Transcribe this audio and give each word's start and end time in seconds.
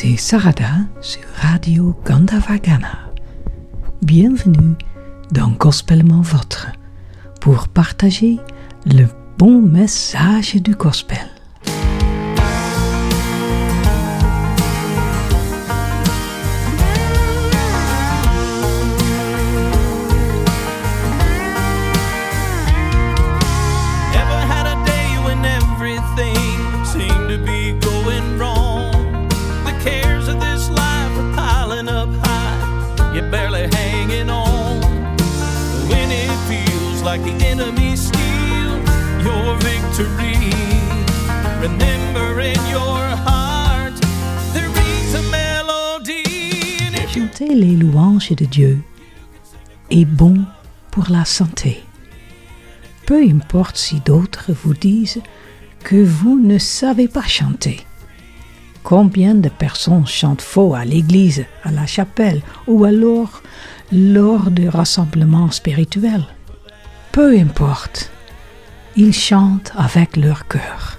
c'est 0.00 0.16
Sarada 0.16 0.86
sur 1.00 1.24
Radio 1.34 1.92
Gandavagana. 2.04 3.10
Bienvenue 4.00 4.76
dans 5.32 5.48
Gospellement 5.48 6.20
Votre 6.20 6.68
pour 7.40 7.66
partager 7.66 8.38
le 8.86 9.06
bon 9.38 9.60
message 9.60 10.54
du 10.54 10.76
Gospel. 10.76 11.37
Chanter 39.98 40.06
les 47.52 47.74
louanges 47.74 48.30
de 48.30 48.44
Dieu 48.44 48.78
est 49.90 50.04
bon 50.04 50.44
pour 50.92 51.10
la 51.10 51.24
santé. 51.24 51.82
Peu 53.06 53.28
importe 53.28 53.76
si 53.76 53.98
d'autres 53.98 54.52
vous 54.52 54.74
disent 54.74 55.20
que 55.82 55.96
vous 55.96 56.38
ne 56.38 56.58
savez 56.58 57.08
pas 57.08 57.26
chanter. 57.26 57.80
Combien 58.84 59.34
de 59.34 59.48
personnes 59.48 60.06
chantent 60.06 60.42
faux 60.42 60.76
à 60.76 60.84
l'église, 60.84 61.44
à 61.64 61.72
la 61.72 61.86
chapelle 61.86 62.42
ou 62.68 62.84
alors 62.84 63.42
lors 63.90 64.52
de 64.52 64.68
rassemblements 64.68 65.50
spirituels? 65.50 66.28
Peu 67.10 67.36
importe, 67.36 68.12
ils 68.98 69.14
chantent 69.14 69.70
avec 69.76 70.16
leur 70.16 70.48
cœur. 70.48 70.98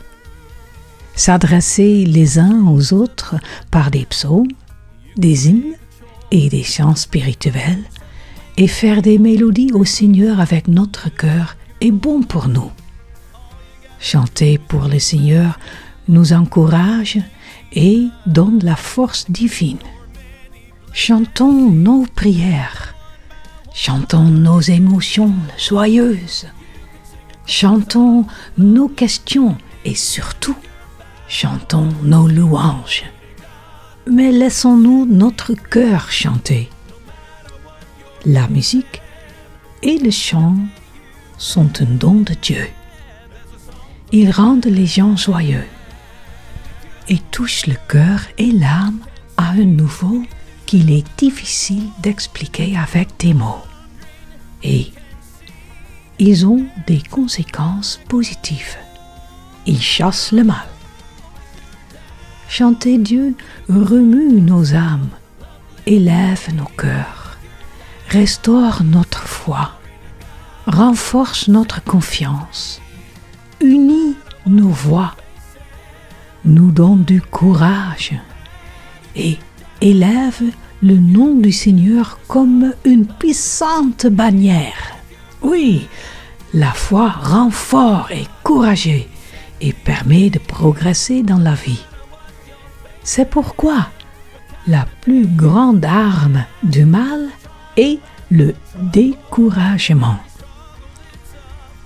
S'adresser 1.16 2.06
les 2.06 2.40
uns 2.40 2.66
aux 2.66 2.94
autres 2.94 3.36
par 3.72 3.92
des 3.92 4.06
psaumes, 4.06 4.48
des 5.18 5.50
hymnes 5.50 5.76
et 6.32 6.48
des 6.48 6.64
chants 6.64 6.96
spirituels 6.96 7.84
et 8.56 8.68
faire 8.68 9.02
des 9.02 9.20
mélodies 9.20 9.74
au 9.74 9.84
Seigneur 9.84 10.40
avec 10.40 10.70
notre 10.70 11.14
cœur 11.14 11.58
est 11.82 11.92
bon 11.92 12.24
pour 12.24 12.48
nous. 12.48 12.72
Chanter 14.00 14.58
pour 14.58 14.88
le 14.88 15.00
Seigneur 15.00 15.60
nous 16.08 16.32
encourage 16.32 17.20
et 17.74 18.08
donne 18.26 18.60
la 18.64 18.78
force 18.78 19.30
divine. 19.30 19.78
Chantons 20.94 21.70
nos 21.70 22.06
prières, 22.16 22.96
chantons 23.74 24.24
nos 24.24 24.62
émotions 24.62 25.34
joyeuses, 25.58 26.48
chantons 27.50 28.28
nos 28.60 28.88
questions 28.88 29.58
et 29.84 29.96
surtout 29.96 30.56
chantons 31.28 31.90
nos 32.04 32.28
louanges. 32.28 33.04
Mais 34.08 34.32
laissons-nous 34.32 35.08
notre 35.08 35.56
cœur 35.56 36.12
chanter. 36.12 36.70
La 38.26 38.48
musique 38.48 39.02
et 39.82 39.98
le 39.98 40.12
chant 40.12 40.58
sont 41.38 41.72
un 41.82 41.86
don 41.86 42.22
de 42.22 42.36
Dieu. 42.40 42.68
Ils 44.12 44.32
rendent 44.32 44.66
les 44.66 44.86
gens 44.86 45.18
joyeux 45.18 45.66
et 47.08 47.18
touchent 47.32 47.66
le 47.66 47.78
cœur 47.88 48.22
et 48.38 48.52
l'âme 48.52 49.00
à 49.38 49.50
un 49.50 49.66
niveau 49.66 50.24
qu'il 50.68 50.92
est 50.92 51.06
difficile 51.18 51.88
d'expliquer 52.04 52.78
avec 52.78 53.10
des 53.18 53.34
mots. 53.34 53.64
Et 54.62 54.92
ils 56.20 56.46
ont 56.46 56.66
des 56.86 57.02
conséquences 57.02 58.00
positives. 58.10 58.78
Ils 59.66 59.82
chassent 59.82 60.34
le 60.34 60.44
mal. 60.44 60.68
Chanter 62.50 62.98
Dieu 62.98 63.36
remue 63.70 64.42
nos 64.42 64.74
âmes, 64.76 65.10
élève 65.86 66.54
nos 66.56 66.66
cœurs, 66.78 67.38
restaure 68.10 68.84
notre 68.84 69.28
foi, 69.28 69.72
renforce 70.68 71.48
notre 71.48 71.84
confiance, 71.84 72.82
unit 73.62 74.16
nos 74.46 74.70
voix, 74.70 75.16
nous 76.44 76.72
donne 76.72 77.04
du 77.04 77.22
courage 77.22 78.14
et 79.16 79.38
élève 79.80 80.42
le 80.82 80.96
nom 80.96 81.36
du 81.36 81.52
Seigneur 81.52 82.20
comme 82.28 82.74
une 82.84 83.06
puissante 83.06 84.08
bannière. 84.08 84.99
Oui, 85.42 85.88
la 86.54 86.72
foi 86.72 87.10
rend 87.10 87.50
fort 87.50 88.10
et 88.12 88.28
courageux 88.44 89.04
et 89.62 89.74
permet 89.74 90.30
de 90.30 90.40
progresser 90.40 91.24
dans 91.24 91.38
la 91.38 91.54
vie. 91.54 91.84
C'est 93.04 93.30
pourquoi 93.30 93.88
la 94.68 94.86
plus 95.02 95.26
grande 95.26 95.86
arme 95.86 96.46
du 96.64 96.86
mal 96.86 97.30
est 97.78 98.00
le 98.30 98.54
découragement. 98.94 100.18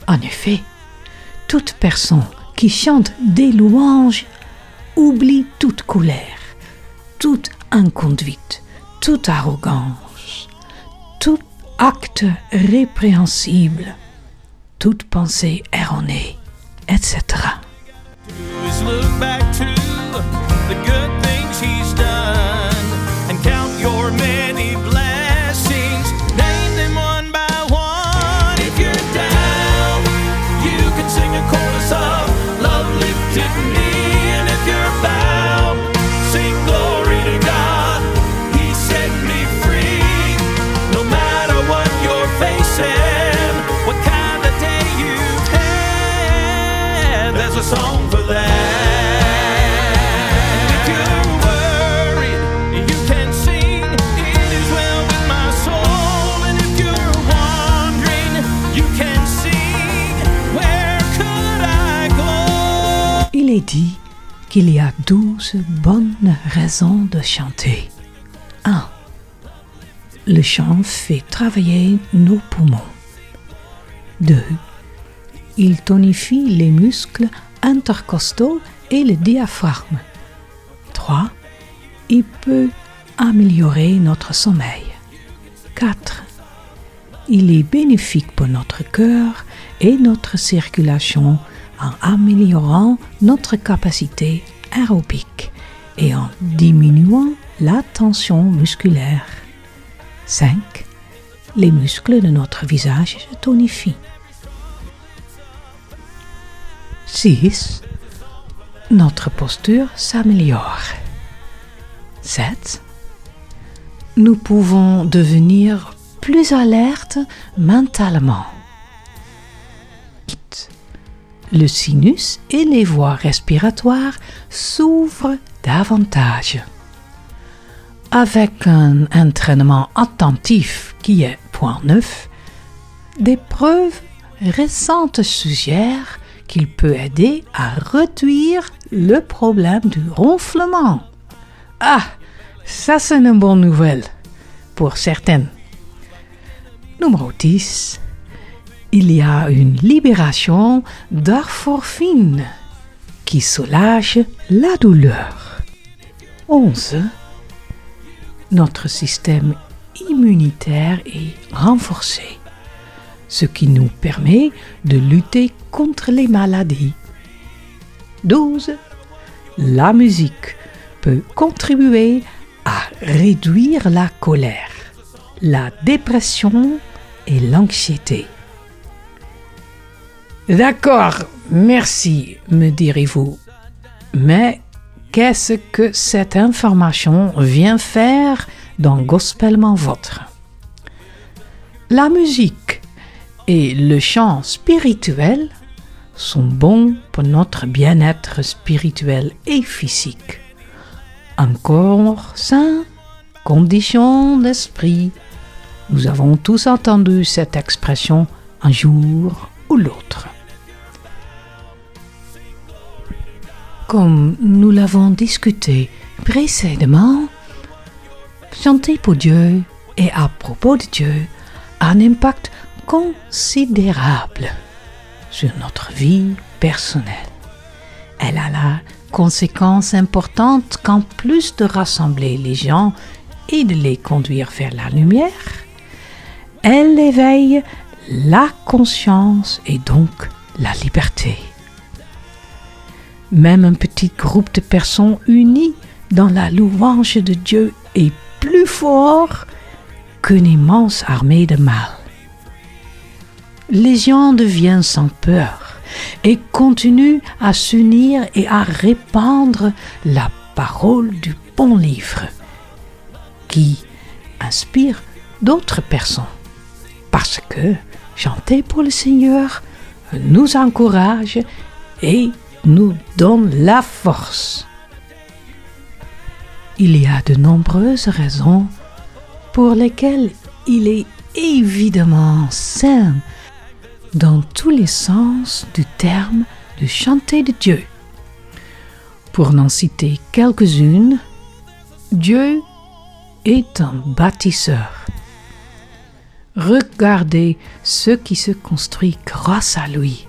En 0.08 0.20
effet, 0.22 0.60
toute 1.48 1.74
personne 1.80 2.26
qui 2.56 2.70
chante 2.70 3.14
des 3.22 3.52
louanges 3.52 4.26
oublie 4.96 5.46
toute 5.60 5.84
colère, 5.84 6.40
toute 7.20 7.50
inconduite, 7.72 8.64
toute 9.02 9.30
arrogance, 9.30 10.03
acte 11.78 12.26
répréhensible, 12.52 13.96
toute 14.80 15.04
pensée 15.04 15.64
erronée, 15.72 16.38
etc. 16.88 17.20
qu'il 64.54 64.70
y 64.70 64.80
a 64.80 64.94
douze 65.08 65.56
bonnes 65.82 66.38
raisons 66.46 67.08
de 67.10 67.20
chanter. 67.24 67.90
1. 68.66 68.88
Le 70.28 70.44
chant 70.44 70.84
fait 70.84 71.24
travailler 71.28 71.98
nos 72.14 72.38
poumons. 72.52 72.92
2. 74.22 74.36
Il 75.58 75.82
tonifie 75.82 76.46
les 76.46 76.70
muscles 76.70 77.30
intercostaux 77.64 78.62
et 78.92 79.04
le 79.04 79.16
diaphragme. 79.16 79.98
3. 80.94 81.32
Il 82.10 82.24
peut 82.24 82.70
améliorer 83.18 83.94
notre 83.94 84.36
sommeil. 84.36 84.86
4. 85.74 86.26
Il 87.28 87.50
est 87.58 87.64
bénéfique 87.64 88.32
pour 88.34 88.48
notre 88.48 88.84
cœur 88.84 89.46
et 89.82 89.98
notre 89.98 90.38
circulation 90.38 91.40
en 91.80 91.92
améliorant 92.02 92.98
notre 93.22 93.56
capacité 93.56 94.44
aérobique 94.72 95.52
et 95.98 96.16
en 96.16 96.30
diminuant 96.42 97.34
la 97.60 97.84
tension 97.94 98.44
musculaire. 98.44 99.26
5. 100.26 100.58
Les 101.56 101.72
muscles 101.72 102.22
de 102.22 102.30
notre 102.30 102.66
visage 102.66 103.18
se 103.30 103.36
tonifient. 103.36 103.96
6. 107.06 107.82
Notre 108.90 109.30
posture 109.30 109.88
s'améliore. 109.96 110.82
7. 112.22 112.82
Nous 114.18 114.36
pouvons 114.36 115.06
devenir 115.06 115.96
plus 116.22 116.54
alertes 116.54 117.20
mentalement. 117.58 118.46
8. 121.54 121.60
Le 121.60 121.68
sinus 121.68 122.40
et 122.50 122.66
les 122.66 122.84
voies 122.84 123.16
respiratoires 123.16 124.16
s'ouvrent 124.50 125.38
davantage. 125.64 126.62
avec 128.12 128.68
un 128.68 129.08
entraînement 129.16 129.90
attentif 129.96 130.96
qui 131.02 131.24
est 131.24 131.40
point 131.52 131.82
neuf, 131.84 132.30
des 133.20 133.38
preuves 133.38 134.00
récentes 134.40 135.24
suggèrent 135.24 136.20
qu'il 136.48 136.68
peut 136.68 136.96
aider 136.96 137.44
à 137.56 137.72
réduire 137.72 138.70
le 138.92 139.20
problème 139.20 139.82
du 139.86 140.04
ronflement. 140.12 141.02
Ah, 141.80 142.04
ça 142.66 143.00
c'est 143.00 143.18
une 143.18 143.40
bonne 143.40 143.62
nouvelle 143.62 144.04
pour 144.76 144.98
certaines. 144.98 145.50
Numéro 147.02 147.32
10. 147.32 148.00
Il 148.96 149.12
y 149.12 149.24
a 149.24 149.50
une 149.50 149.76
libération 149.78 150.84
d'orphorphine 151.10 152.46
qui 153.26 153.42
soulage 153.42 154.20
la 154.52 154.78
douleur. 154.78 155.58
11. 156.48 156.98
Notre 158.52 158.88
système 158.88 159.56
immunitaire 160.08 161.00
est 161.08 161.34
renforcé, 161.52 162.22
ce 163.30 163.48
qui 163.48 163.68
nous 163.68 163.90
permet 164.00 164.52
de 164.86 165.00
lutter 165.00 165.52
contre 165.72 166.12
les 166.12 166.28
maladies. 166.28 166.94
12. 168.26 168.74
La 169.58 169.92
musique 169.92 170.56
peut 171.02 171.24
contribuer 171.34 172.22
à 172.64 172.84
réduire 173.02 173.90
la 173.90 174.10
colère, 174.20 174.70
la 175.42 175.72
dépression 175.84 176.78
et 177.26 177.40
l'anxiété. 177.40 178.28
D'accord, 180.50 181.20
merci, 181.50 182.36
me 182.52 182.70
direz-vous. 182.70 183.40
Mais 184.14 184.60
qu'est-ce 185.14 185.54
que 185.54 185.94
cette 185.94 186.36
information 186.36 187.34
vient 187.38 187.78
faire 187.78 188.50
dans 188.78 189.02
Gospellement 189.02 189.74
Votre? 189.74 190.26
La 191.90 192.10
musique 192.10 192.82
et 193.48 193.74
le 193.74 194.00
chant 194.00 194.44
spirituel 194.44 195.50
sont 196.14 196.44
bons 196.44 196.96
pour 197.14 197.24
notre 197.24 197.66
bien-être 197.66 198.42
spirituel 198.44 199.32
et 199.46 199.62
physique. 199.62 200.42
Un 201.38 201.54
corps 201.54 202.34
sain, 202.36 202.84
condition 203.46 204.38
d'esprit. 204.38 205.12
Nous 205.90 206.08
avons 206.08 206.36
tous 206.36 206.68
entendu 206.68 207.24
cette 207.24 207.56
expression 207.56 208.28
un 208.62 208.72
jour 208.72 209.50
ou 209.70 209.78
l'autre. 209.78 210.28
Comme 213.88 214.36
nous 214.40 214.72
l'avons 214.72 215.10
discuté 215.10 215.90
précédemment, 216.24 217.28
chanter 218.64 218.98
pour 218.98 219.16
Dieu 219.16 219.62
et 219.98 220.12
à 220.12 220.30
propos 220.30 220.78
de 220.78 220.86
Dieu 220.92 221.14
a 221.80 221.90
un 221.90 222.00
impact 222.00 222.52
considérable 222.86 224.50
sur 225.32 225.50
notre 225.60 225.92
vie 225.92 226.34
personnelle. 226.60 227.30
Elle 228.20 228.38
a 228.38 228.50
la 228.50 228.82
conséquence 229.12 229.94
importante 229.94 230.78
qu'en 230.82 231.02
plus 231.02 231.56
de 231.56 231.66
rassembler 231.66 232.38
les 232.38 232.56
gens 232.56 232.94
et 233.50 233.64
de 233.64 233.76
les 233.76 233.98
conduire 233.98 234.50
vers 234.58 234.74
la 234.74 234.90
lumière, 234.90 235.32
elle 236.64 236.98
éveille 236.98 237.62
la 238.10 238.48
conscience 238.66 239.62
et 239.68 239.78
donc 239.80 240.30
la 240.60 240.74
liberté. 240.84 241.38
Même 243.34 243.66
un 243.66 243.74
petit 243.74 244.12
groupe 244.16 244.54
de 244.54 244.62
personnes 244.62 245.18
unies 245.28 245.74
dans 246.12 246.30
la 246.30 246.52
louange 246.52 247.16
de 247.16 247.34
Dieu 247.34 247.74
est 247.96 248.14
plus 248.40 248.68
fort 248.68 249.46
qu'une 250.22 250.46
immense 250.46 251.04
armée 251.08 251.48
de 251.48 251.56
mal. 251.56 251.90
Les 253.72 253.96
gens 253.96 254.34
deviennent 254.34 254.84
sans 254.84 255.08
peur 255.08 255.80
et 256.24 256.38
continuent 256.52 257.22
à 257.42 257.54
s'unir 257.54 258.28
et 258.36 258.48
à 258.48 258.62
répandre 258.62 259.72
la 260.06 260.30
parole 260.54 261.10
du 261.20 261.36
bon 261.58 261.76
livre 261.76 262.28
qui 263.48 263.84
inspire 264.42 265.02
d'autres 265.42 265.82
personnes. 265.82 266.24
Parce 267.10 267.42
que 267.50 267.74
chanter 268.16 268.62
pour 268.62 268.84
le 268.84 268.92
Seigneur 268.92 269.64
nous 270.14 270.56
encourage 270.56 271.40
et 272.04 272.30
nous 272.66 272.96
donne 273.18 273.50
la 273.64 273.82
force. 273.82 274.68
Il 276.80 276.98
y 276.98 277.06
a 277.06 277.22
de 277.26 277.36
nombreuses 277.36 278.08
raisons 278.08 278.68
pour 279.54 279.76
lesquelles 279.76 280.32
il 280.68 280.88
est 280.88 281.06
évidemment 281.36 282.48
sain 282.50 283.16
dans 284.14 284.42
tous 284.42 284.70
les 284.70 284.88
sens 284.88 285.68
du 285.74 285.86
terme 285.98 286.46
de 286.82 286.88
chanter 286.88 287.44
de 287.44 287.54
Dieu. 287.60 287.84
Pour 289.32 289.54
n'en 289.54 289.70
citer 289.70 290.20
quelques-unes, 290.32 291.20
Dieu 292.12 292.62
est 293.46 293.82
un 293.82 293.94
bâtisseur. 294.06 295.06
Regardez 296.56 297.58
ce 297.84 298.12
qui 298.12 298.36
se 298.36 298.52
construit 298.52 299.18
grâce 299.26 299.78
à 299.78 299.88
lui 299.88 300.28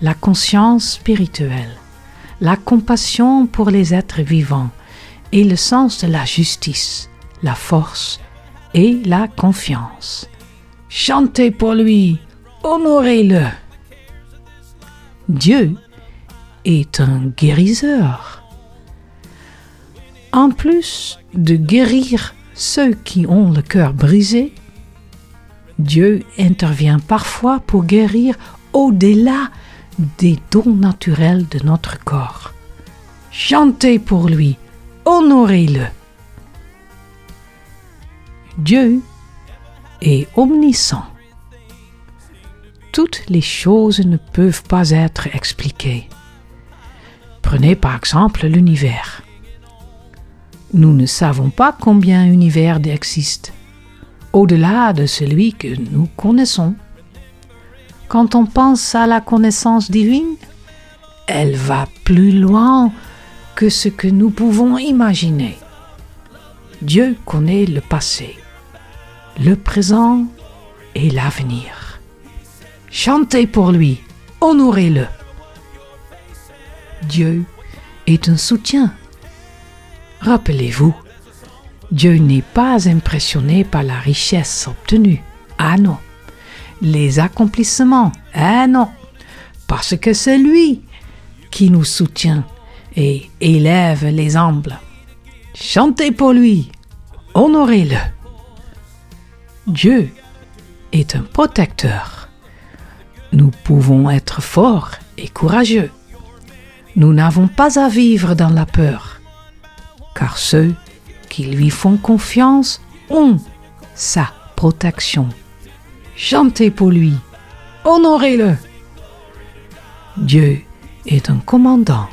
la 0.00 0.14
conscience 0.14 0.92
spirituelle, 0.92 1.76
la 2.40 2.56
compassion 2.56 3.46
pour 3.46 3.70
les 3.70 3.92
êtres 3.94 4.22
vivants 4.22 4.70
et 5.32 5.44
le 5.44 5.56
sens 5.56 6.02
de 6.04 6.10
la 6.10 6.24
justice, 6.24 7.10
la 7.42 7.54
force 7.54 8.20
et 8.74 9.02
la 9.04 9.28
confiance. 9.28 10.28
Chantez 10.88 11.50
pour 11.50 11.74
lui, 11.74 12.18
honorez-le. 12.62 13.44
Dieu 15.28 15.76
est 16.64 17.00
un 17.00 17.26
guérisseur. 17.36 18.42
En 20.32 20.50
plus 20.50 21.18
de 21.34 21.56
guérir 21.56 22.34
ceux 22.54 22.94
qui 22.94 23.26
ont 23.26 23.50
le 23.50 23.62
cœur 23.62 23.92
brisé, 23.92 24.54
Dieu 25.78 26.24
intervient 26.38 26.98
parfois 26.98 27.60
pour 27.60 27.84
guérir 27.84 28.36
au-delà 28.72 29.50
des 30.18 30.38
dons 30.50 30.74
naturels 30.74 31.46
de 31.48 31.64
notre 31.64 32.02
corps. 32.04 32.52
Chantez 33.30 33.98
pour 33.98 34.28
lui, 34.28 34.56
honorez-le. 35.04 35.86
Dieu 38.58 39.00
est 40.02 40.28
omniscient. 40.36 41.04
Toutes 42.92 43.22
les 43.28 43.40
choses 43.40 44.00
ne 44.00 44.16
peuvent 44.16 44.64
pas 44.64 44.90
être 44.90 45.28
expliquées. 45.34 46.08
Prenez 47.42 47.76
par 47.76 47.96
exemple 47.96 48.46
l'univers. 48.46 49.22
Nous 50.72 50.92
ne 50.92 51.06
savons 51.06 51.50
pas 51.50 51.76
combien 51.78 52.26
d'univers 52.26 52.80
existent, 52.84 53.52
au-delà 54.32 54.92
de 54.92 55.06
celui 55.06 55.52
que 55.52 55.68
nous 55.90 56.08
connaissons. 56.16 56.74
Quand 58.10 58.34
on 58.34 58.44
pense 58.44 58.96
à 58.96 59.06
la 59.06 59.20
connaissance 59.20 59.88
divine, 59.88 60.34
elle 61.28 61.54
va 61.54 61.86
plus 62.02 62.32
loin 62.32 62.90
que 63.54 63.68
ce 63.68 63.88
que 63.88 64.08
nous 64.08 64.30
pouvons 64.30 64.78
imaginer. 64.78 65.56
Dieu 66.82 67.16
connaît 67.24 67.66
le 67.66 67.80
passé, 67.80 68.36
le 69.38 69.54
présent 69.54 70.24
et 70.96 71.08
l'avenir. 71.10 72.00
Chantez 72.90 73.46
pour 73.46 73.70
lui, 73.70 74.00
honorez-le. 74.40 75.06
Dieu 77.04 77.44
est 78.08 78.28
un 78.28 78.36
soutien. 78.36 78.92
Rappelez-vous, 80.18 80.96
Dieu 81.92 82.16
n'est 82.16 82.42
pas 82.42 82.88
impressionné 82.88 83.62
par 83.62 83.84
la 83.84 84.00
richesse 84.00 84.66
obtenue. 84.66 85.22
Ah 85.58 85.78
non 85.78 85.98
les 86.82 87.18
accomplissements. 87.18 88.12
Ah 88.34 88.66
non, 88.66 88.88
parce 89.66 89.96
que 89.96 90.12
c'est 90.12 90.38
lui 90.38 90.82
qui 91.50 91.70
nous 91.70 91.84
soutient 91.84 92.44
et 92.96 93.30
élève 93.40 94.06
les 94.06 94.36
humbles. 94.36 94.78
Chantez 95.54 96.12
pour 96.12 96.32
lui, 96.32 96.70
honorez-le. 97.34 97.98
Dieu 99.66 100.10
est 100.92 101.14
un 101.14 101.22
protecteur. 101.22 102.28
Nous 103.32 103.50
pouvons 103.64 104.10
être 104.10 104.42
forts 104.42 104.92
et 105.16 105.28
courageux. 105.28 105.90
Nous 106.96 107.12
n'avons 107.12 107.46
pas 107.46 107.78
à 107.78 107.88
vivre 107.88 108.34
dans 108.34 108.48
la 108.48 108.66
peur, 108.66 109.20
car 110.14 110.38
ceux 110.38 110.74
qui 111.28 111.44
lui 111.44 111.70
font 111.70 111.96
confiance 111.96 112.80
ont 113.08 113.36
sa 113.94 114.32
protection 114.56 115.28
chantez 116.20 116.70
pour 116.70 116.90
lui, 116.90 117.14
honorez-le. 117.82 118.54
Dieu 120.18 120.60
est 121.06 121.30
un 121.30 121.38
commandant. 121.38 122.08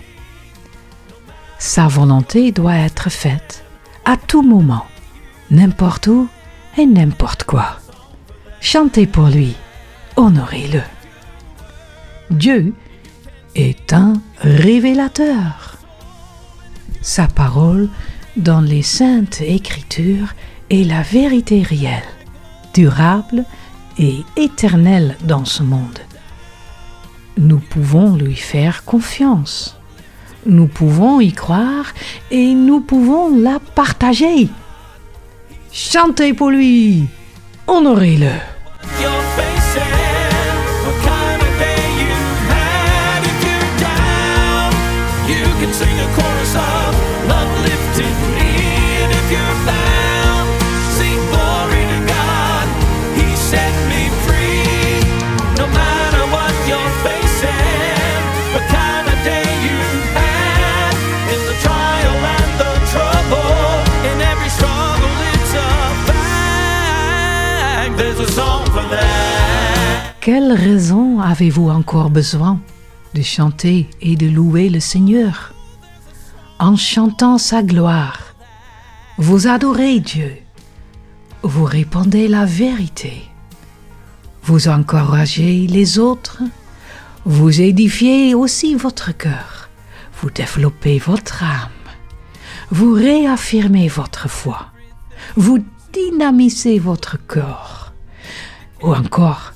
Sa 1.59 1.87
volonté 1.89 2.53
doit 2.53 2.77
être 2.77 3.09
faite 3.09 3.65
à 4.05 4.15
tout 4.15 4.43
moment, 4.43 4.85
n'importe 5.51 6.07
où 6.07 6.29
et 6.77 6.85
n'importe 6.85 7.43
quoi. 7.43 7.79
Chantez 8.61 9.07
pour 9.07 9.27
lui, 9.27 9.57
honorez-le. 10.15 10.81
Dieu 12.31 12.73
est 13.55 13.91
un 13.91 14.13
révélateur. 14.39 15.79
Sa 17.01 17.27
parole 17.27 17.89
dans 18.37 18.61
les 18.61 18.83
saintes 18.83 19.41
écritures 19.41 20.33
est 20.69 20.87
la 20.87 21.01
vérité 21.01 21.61
réelle, 21.61 22.13
durable 22.73 23.43
et 23.99 24.23
éternelle 24.35 25.17
dans 25.23 25.45
ce 25.45 25.63
monde. 25.63 25.99
Nous 27.37 27.59
pouvons 27.59 28.15
lui 28.15 28.35
faire 28.35 28.83
confiance. 28.83 29.77
Nous 30.45 30.67
pouvons 30.67 31.19
y 31.19 31.31
croire 31.31 31.93
et 32.31 32.53
nous 32.53 32.79
pouvons 32.79 33.37
la 33.37 33.59
partager. 33.59 34.49
Chantez 35.71 36.33
pour 36.33 36.49
lui, 36.49 37.05
honorez-le. 37.67 38.56
Quelle 70.21 70.51
raison 70.51 71.21
avez-vous 71.21 71.69
encore 71.69 72.09
besoin 72.09 72.59
de 73.13 73.21
chanter 73.21 73.89
et 74.01 74.15
de 74.15 74.27
louer 74.27 74.69
le 74.69 74.79
Seigneur? 74.79 75.53
En 76.59 76.75
chantant 76.75 77.37
sa 77.37 77.63
gloire, 77.63 78.35
vous 79.17 79.47
adorez 79.47 79.99
Dieu, 79.99 80.37
vous 81.43 81.63
répandez 81.63 82.27
la 82.27 82.45
vérité, 82.45 83.23
vous 84.43 84.67
encouragez 84.67 85.65
les 85.67 85.97
autres, 85.97 86.43
vous 87.25 87.61
édifiez 87.61 88.35
aussi 88.35 88.75
votre 88.75 89.15
cœur, 89.15 89.69
vous 90.21 90.29
développez 90.29 90.99
votre 90.99 91.43
âme, 91.43 91.69
vous 92.69 92.93
réaffirmez 92.93 93.87
votre 93.87 94.29
foi, 94.29 94.67
vous 95.35 95.63
dynamisez 95.93 96.79
votre 96.79 97.17
corps, 97.27 97.86
ou 98.81 98.93
encore 98.93 99.53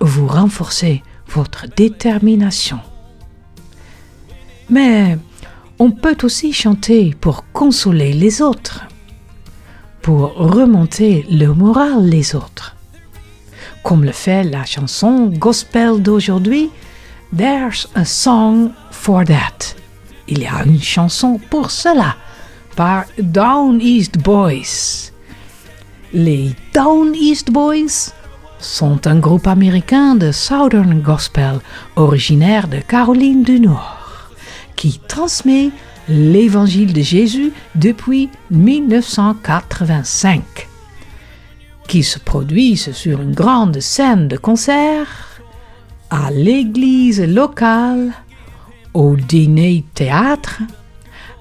vous 0.00 0.26
renforcez 0.26 1.02
votre 1.28 1.66
détermination. 1.68 2.80
Mais 4.68 5.16
on 5.78 5.90
peut 5.90 6.16
aussi 6.22 6.52
chanter 6.52 7.14
pour 7.20 7.44
consoler 7.52 8.12
les 8.12 8.42
autres, 8.42 8.86
pour 10.00 10.34
remonter 10.34 11.24
le 11.30 11.48
moral 11.48 12.10
des 12.10 12.34
autres, 12.34 12.76
comme 13.82 14.04
le 14.04 14.12
fait 14.12 14.44
la 14.44 14.64
chanson 14.64 15.26
gospel 15.26 16.02
d'aujourd'hui, 16.02 16.70
There's 17.36 17.88
a 17.94 18.04
Song 18.04 18.72
for 18.90 19.24
That. 19.24 19.74
Il 20.28 20.40
y 20.40 20.46
a 20.46 20.64
une 20.64 20.80
chanson 20.80 21.40
pour 21.50 21.70
cela, 21.70 22.16
par 22.76 23.04
Down 23.18 23.80
East 23.80 24.18
Boys. 24.18 25.11
Les 26.14 26.54
Down 26.74 27.14
East 27.14 27.50
Boys 27.50 28.12
sont 28.58 29.06
un 29.06 29.18
groupe 29.18 29.46
américain 29.46 30.14
de 30.14 30.30
Southern 30.30 31.00
Gospel 31.00 31.58
originaire 31.96 32.68
de 32.68 32.80
Caroline 32.80 33.42
du 33.42 33.58
Nord 33.58 34.28
qui 34.76 35.00
transmet 35.08 35.70
l'évangile 36.10 36.92
de 36.92 37.00
Jésus 37.00 37.50
depuis 37.76 38.28
1985, 38.50 40.68
qui 41.88 42.02
se 42.02 42.18
produisent 42.18 42.92
sur 42.92 43.22
une 43.22 43.32
grande 43.32 43.80
scène 43.80 44.28
de 44.28 44.36
concert, 44.36 45.40
à 46.10 46.30
l'église 46.30 47.22
locale, 47.22 48.12
au 48.92 49.16
dîner 49.16 49.86
théâtre, 49.94 50.60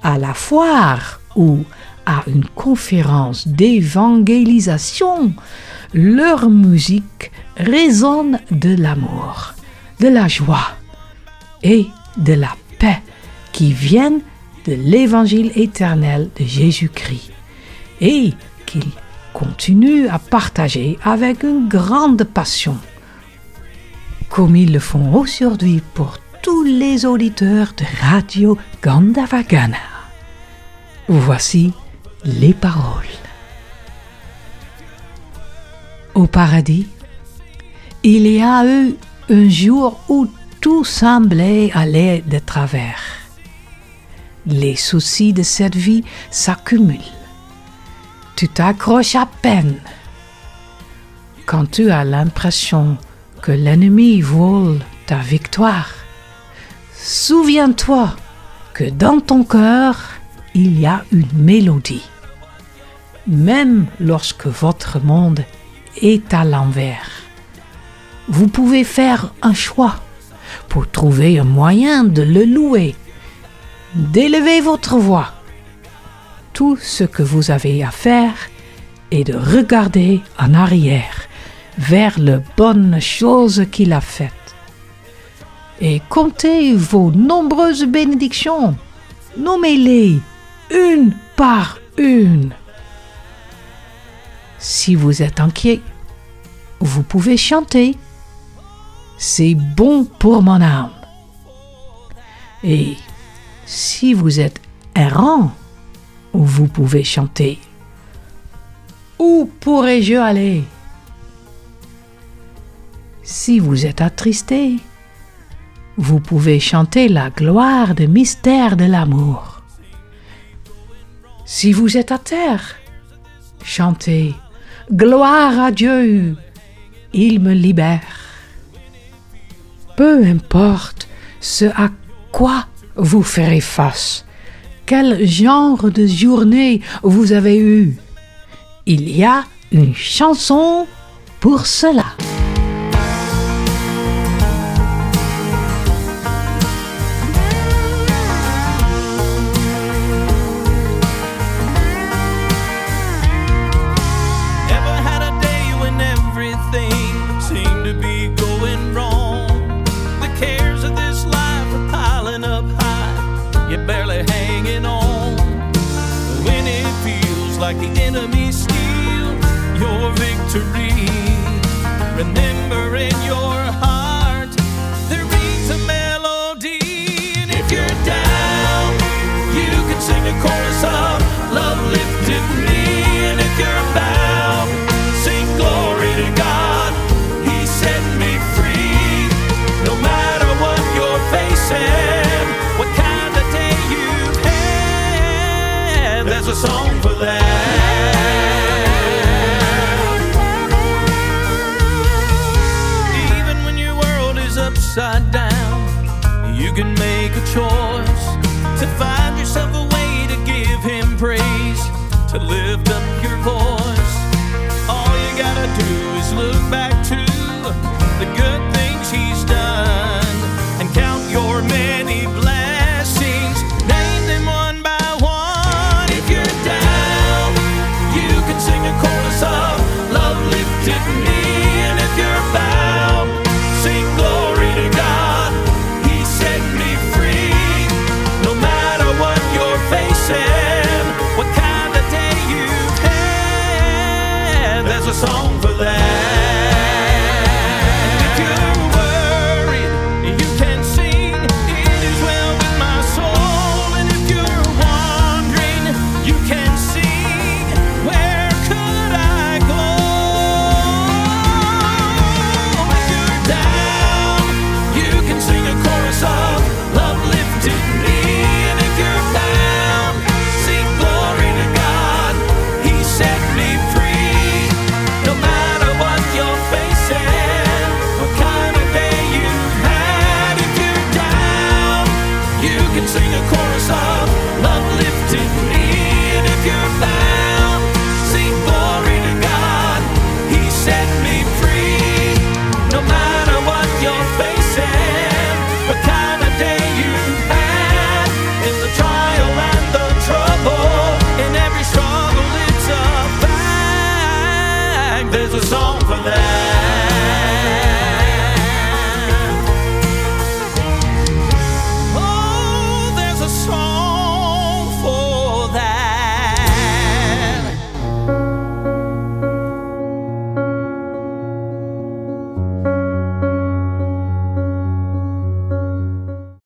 à 0.01 0.17
la 0.17 0.33
foire 0.33 1.19
ou 1.35 1.65
à 2.05 2.23
une 2.27 2.45
conférence 2.45 3.47
d'évangélisation, 3.47 5.33
leur 5.93 6.49
musique 6.49 7.31
résonne 7.57 8.39
de 8.51 8.75
l'amour, 8.75 9.53
de 9.99 10.07
la 10.07 10.27
joie 10.27 10.71
et 11.63 11.87
de 12.17 12.33
la 12.33 12.55
paix 12.79 13.01
qui 13.51 13.73
viennent 13.73 14.21
de 14.65 14.73
l'évangile 14.73 15.51
éternel 15.55 16.29
de 16.39 16.45
Jésus-Christ 16.45 17.31
et 17.99 18.33
qu'ils 18.65 18.91
continuent 19.33 20.07
à 20.09 20.19
partager 20.19 20.97
avec 21.03 21.43
une 21.43 21.67
grande 21.67 22.23
passion, 22.23 22.77
comme 24.29 24.55
ils 24.55 24.73
le 24.73 24.79
font 24.79 25.13
aujourd'hui 25.13 25.81
pour 25.93 26.17
tous 26.41 26.63
les 26.63 27.05
auditeurs 27.05 27.73
de 27.77 27.85
Radio 28.01 28.57
Gandavagana. 28.81 29.77
Voici 31.07 31.73
les 32.25 32.53
paroles. 32.53 33.05
Au 36.13 36.27
paradis, 36.27 36.87
il 38.03 38.27
y 38.27 38.41
a 38.41 38.65
eu 38.65 38.95
un 39.29 39.49
jour 39.49 39.99
où 40.09 40.27
tout 40.59 40.83
semblait 40.83 41.71
aller 41.73 42.23
de 42.27 42.39
travers. 42.39 42.99
Les 44.45 44.75
soucis 44.75 45.33
de 45.33 45.43
cette 45.43 45.75
vie 45.75 46.03
s'accumulent. 46.29 46.99
Tu 48.35 48.49
t'accroches 48.49 49.15
à 49.15 49.27
peine. 49.41 49.79
Quand 51.45 51.69
tu 51.69 51.91
as 51.91 52.03
l'impression 52.03 52.97
que 53.41 53.51
l'ennemi 53.51 54.21
vole 54.21 54.79
ta 55.05 55.17
victoire, 55.17 55.89
souviens-toi 56.95 58.15
que 58.73 58.89
dans 58.89 59.19
ton 59.19 59.43
cœur, 59.43 59.97
il 60.53 60.79
y 60.79 60.85
a 60.85 61.03
une 61.11 61.27
mélodie. 61.35 62.03
Même 63.31 63.87
lorsque 63.99 64.45
votre 64.45 64.99
monde 64.99 65.43
est 66.01 66.33
à 66.33 66.43
l'envers, 66.43 67.09
vous 68.27 68.47
pouvez 68.47 68.83
faire 68.83 69.33
un 69.41 69.53
choix 69.53 69.95
pour 70.67 70.91
trouver 70.91 71.39
un 71.39 71.45
moyen 71.45 72.03
de 72.03 72.21
le 72.21 72.43
louer, 72.43 72.93
d'élever 73.95 74.59
votre 74.59 74.97
voix. 74.97 75.31
Tout 76.51 76.77
ce 76.77 77.05
que 77.05 77.23
vous 77.23 77.51
avez 77.51 77.83
à 77.83 77.91
faire 77.91 78.35
est 79.11 79.23
de 79.23 79.35
regarder 79.35 80.19
en 80.37 80.53
arrière 80.53 81.27
vers 81.77 82.19
les 82.19 82.39
bonnes 82.57 82.99
choses 82.99 83.65
qu'il 83.71 83.93
a 83.93 84.01
faites 84.01 84.31
et 85.81 86.01
comptez 86.09 86.73
vos 86.73 87.11
nombreuses 87.11 87.85
bénédictions. 87.85 88.75
Nommez-les 89.37 90.19
une 90.69 91.13
par 91.35 91.79
une. 91.97 92.51
Si 94.61 94.93
vous 94.93 95.23
êtes 95.23 95.39
inquiet, 95.39 95.81
vous 96.79 97.01
pouvez 97.01 97.35
chanter. 97.35 97.97
C'est 99.17 99.55
bon 99.55 100.05
pour 100.05 100.43
mon 100.43 100.61
âme. 100.61 100.91
Et 102.63 102.95
si 103.65 104.13
vous 104.13 104.39
êtes 104.39 104.61
errant, 104.95 105.51
vous 106.31 106.67
pouvez 106.67 107.03
chanter. 107.03 107.57
Où 109.17 109.49
pourrais-je 109.59 110.13
aller? 110.13 110.63
Si 113.23 113.57
vous 113.57 113.87
êtes 113.87 114.01
attristé, 114.01 114.77
vous 115.97 116.19
pouvez 116.19 116.59
chanter 116.59 117.07
la 117.07 117.31
gloire 117.31 117.95
de 117.95 118.05
mystère 118.05 118.77
de 118.77 118.85
l'amour. 118.85 119.63
Si 121.45 121.73
vous 121.73 121.97
êtes 121.97 122.11
à 122.11 122.19
terre, 122.19 122.75
chantez 123.63 124.35
Gloire 124.91 125.59
à 125.59 125.71
Dieu, 125.71 126.35
il 127.13 127.39
me 127.39 127.53
libère. 127.53 128.01
Peu 129.95 130.23
importe 130.25 131.07
ce 131.39 131.65
à 131.65 131.89
quoi 132.31 132.67
vous 132.95 133.23
ferez 133.23 133.61
face, 133.61 134.25
quel 134.85 135.25
genre 135.25 135.89
de 135.89 136.05
journée 136.05 136.81
vous 137.03 137.31
avez 137.31 137.57
eu, 137.57 137.95
il 138.85 139.15
y 139.15 139.23
a 139.23 139.43
une 139.71 139.95
chanson 139.95 140.87
pour 141.39 141.65
cela. 141.65 142.05
enemy 167.97 168.51
steal 168.51 169.31
your 169.79 170.11
victory. 170.15 171.07
Remember 172.15 172.95
in 172.95 173.15
your 173.23 173.57
heart 173.81 174.51
there 175.09 175.25
rings 175.25 175.69
a 175.69 175.77
melody, 175.87 176.79
and 177.37 177.49
if 177.51 177.71
you're 177.71 177.97
down, 178.05 178.93
you 179.55 179.71
can 179.87 179.99
sing 180.01 180.23
a 180.27 180.35
chorus 180.43 180.83
of 180.83 181.17
love 181.53 181.79
lifted 181.91 182.45
me, 182.67 182.83
and 183.29 183.39
if 183.39 183.53
you're 183.59 183.85
bound, 183.95 184.69
sing 185.23 185.47
glory 185.57 186.11
to 186.21 186.29
God. 186.35 186.91
He 187.47 187.65
set 187.65 188.03
me 188.21 188.37
free, 188.55 189.29
no 189.87 189.95
matter 190.01 190.49
what 190.61 190.81
you're 190.97 191.23
facing, 191.33 192.45
what 192.77 192.89
kind 192.95 193.33
of 193.41 193.45
day 193.55 193.75
you've 193.93 194.37
had. 194.45 196.27
There's 196.27 196.47
a 196.47 196.55
song 196.55 197.01
for 197.01 197.15
that. 197.25 197.50
to 208.81 208.87
find 208.97 209.37
yourself 209.37 209.71
a 209.75 209.83
way 209.93 210.25
to 210.27 210.35
give 210.43 210.81
him 210.81 211.15
praise, 211.15 211.81
to 212.31 212.39
live. 212.39 212.60